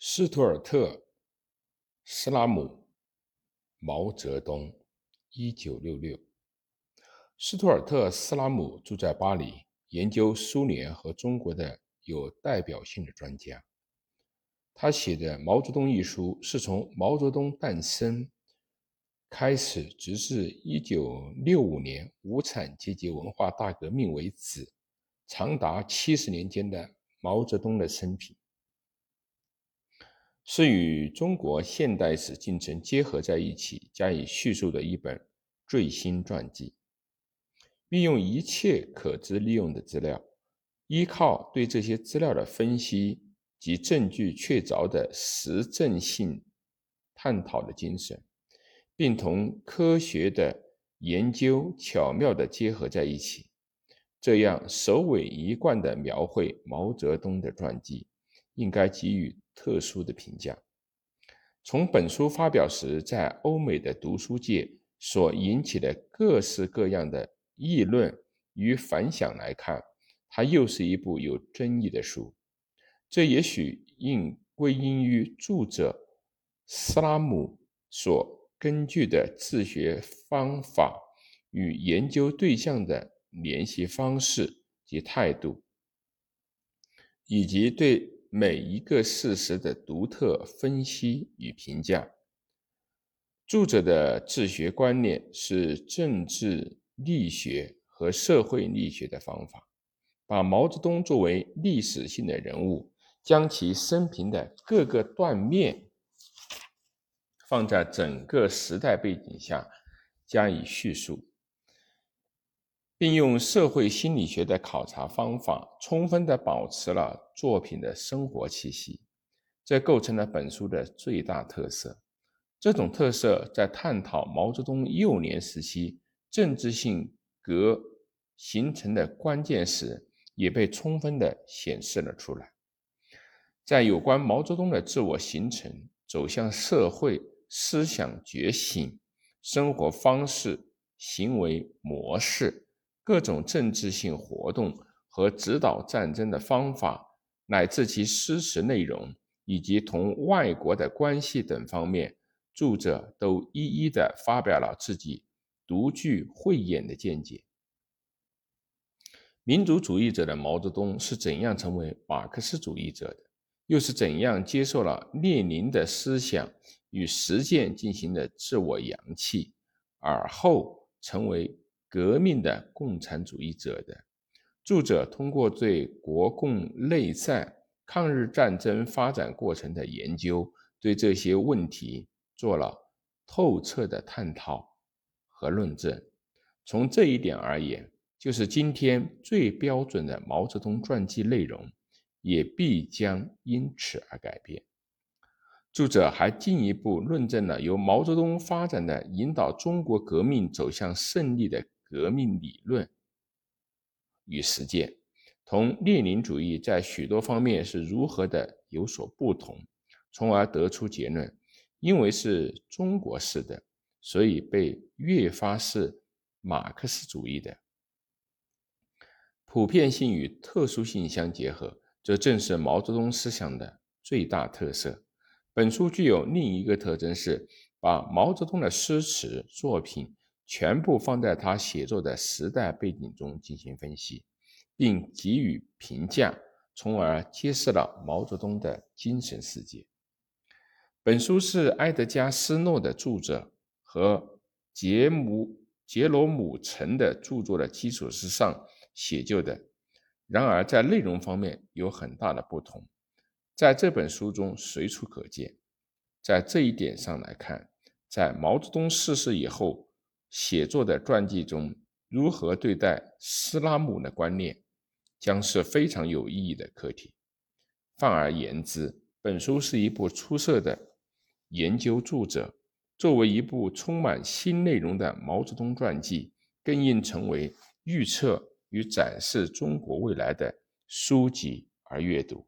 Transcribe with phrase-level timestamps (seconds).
[0.00, 0.90] 斯图尔特·
[2.04, 2.84] 斯拉姆，
[3.80, 4.72] 毛泽东，
[5.32, 6.16] 一九六六。
[7.36, 13.64] 斯图尔特·斯拉姆住在巴黎，研究苏联和中国的有代表性的专家。
[14.72, 18.30] 他写的《毛泽东》一书，是从毛泽东诞生
[19.28, 24.72] 开始，直至一九六五年无产阶级文化大革命为止，
[25.26, 26.88] 长达七十年间的
[27.18, 28.36] 毛泽东的生平。
[30.50, 35.20] 是与中国现代史进程结合在一起加以叙述的一本
[35.66, 36.72] 最新传记，
[37.90, 40.18] 运用一切可知利用的资料，
[40.86, 43.20] 依靠对这些资料的分析
[43.60, 46.42] 及证据确凿的实证性
[47.14, 48.18] 探讨的精神，
[48.96, 50.58] 并同科学的
[51.00, 53.50] 研究巧妙地结合在一起，
[54.18, 58.06] 这样首尾一贯地描绘毛泽东的传记，
[58.58, 59.34] 应该给予。
[59.60, 60.56] 特殊的评价。
[61.64, 68.16] 从本书发表时在欧美的读书界所引起的各式各样的议论
[68.52, 69.82] 与反响来看，
[70.28, 72.32] 它又是一部有争议的书。
[73.10, 76.06] 这也许应归因于著者
[76.68, 77.58] 斯拉姆
[77.90, 80.96] 所根据的自学方法
[81.50, 85.64] 与研究对象的联系方式及态度，
[87.26, 88.17] 以及对。
[88.30, 92.10] 每一个事实的独特分析与评价。
[93.46, 99.66] 著者的治学观念是政治力学和社会力学的方法，
[100.26, 105.90] 把毛泽东作为历史性的人物，将其生平的各个断面
[107.48, 109.66] 放在整个时代背景下
[110.26, 111.27] 加以叙述。
[112.98, 119.00] 并用社会心理学的考察方法，充分地保持了作品的生活气息，
[119.64, 122.00] 这构成了本书的最大特色。
[122.58, 127.80] 这种特色在探讨毛泽东幼年时期政治性格
[128.36, 132.52] 形成的关键时，也被充分地显示了出来。
[133.64, 138.98] 在有关毛泽东的自我形成、走向社会、思想觉醒、
[139.40, 140.58] 生活方式、
[140.96, 142.67] 行为模式。
[143.08, 147.06] 各种政治性活动和指导战争的方法，
[147.46, 149.14] 乃至其诗词内容
[149.46, 152.14] 以及同外国的关系等方面，
[152.52, 155.24] 著者都一一的发表了自己
[155.66, 157.44] 独具慧眼的见解。
[159.42, 163.20] 民族主义者的毛泽东是怎样成为马克思主义者的？
[163.68, 166.46] 又是怎样接受了列宁的思想
[166.90, 169.54] 与实践进行的自我扬弃，
[169.98, 171.58] 而后成为？
[171.88, 174.04] 革命的共产主义者的
[174.62, 177.56] 著者通过对国共内战、
[177.86, 182.06] 抗日战争发展过程的研究，对这些问题
[182.36, 182.76] 做了
[183.26, 184.76] 透彻的探讨
[185.30, 186.02] 和论证。
[186.66, 191.66] 从这一点而言，就是今天最标准的毛泽东传记内容，
[192.20, 194.62] 也必将因此而改变。
[195.72, 201.64] 著者还进一步论证了由毛泽东发展的引导中国革命走向胜利的。
[201.88, 202.88] 革命理论
[204.26, 204.96] 与实践，
[205.44, 209.66] 同列宁主义在许多方面是如何的有所不同，
[210.12, 211.34] 从而得出结论：
[211.80, 213.62] 因为是中国式的，
[214.00, 216.02] 所以被越发是
[216.42, 217.58] 马克思主义的。
[219.46, 225.04] 普遍性与特殊性相结合，这正是毛泽东思想的最大特色。
[225.54, 227.48] 本书具有另一个特征是，
[227.80, 230.14] 把毛泽东的诗词作品。
[230.50, 234.24] 全部放在他写作的时代背景中进行分析，
[234.76, 236.34] 并给予评价，
[236.74, 239.86] 从而揭示了毛泽东的精神世界。
[241.02, 244.40] 本书是埃德加·斯诺的著作和
[244.72, 249.60] 杰姆杰罗姆·陈的著作的基础之上写就的，
[250.26, 252.88] 然而在内容方面有很大的不同，
[253.54, 255.56] 在这本书中随处可见。
[256.22, 257.68] 在这一点上来看，
[258.08, 259.87] 在毛泽东逝世以后。
[260.30, 261.74] 写作的传记中
[262.08, 264.56] 如何对待斯拉姆的观念，
[265.20, 267.12] 将是非常有意义的课题。
[267.96, 270.78] 泛而言之，本书是一部出色的
[271.48, 272.54] 研究著作，
[272.96, 276.32] 作为一部充满新内容的毛泽东传记，
[276.64, 277.54] 更应成为
[277.84, 282.47] 预测与展示中国未来的书籍而阅读。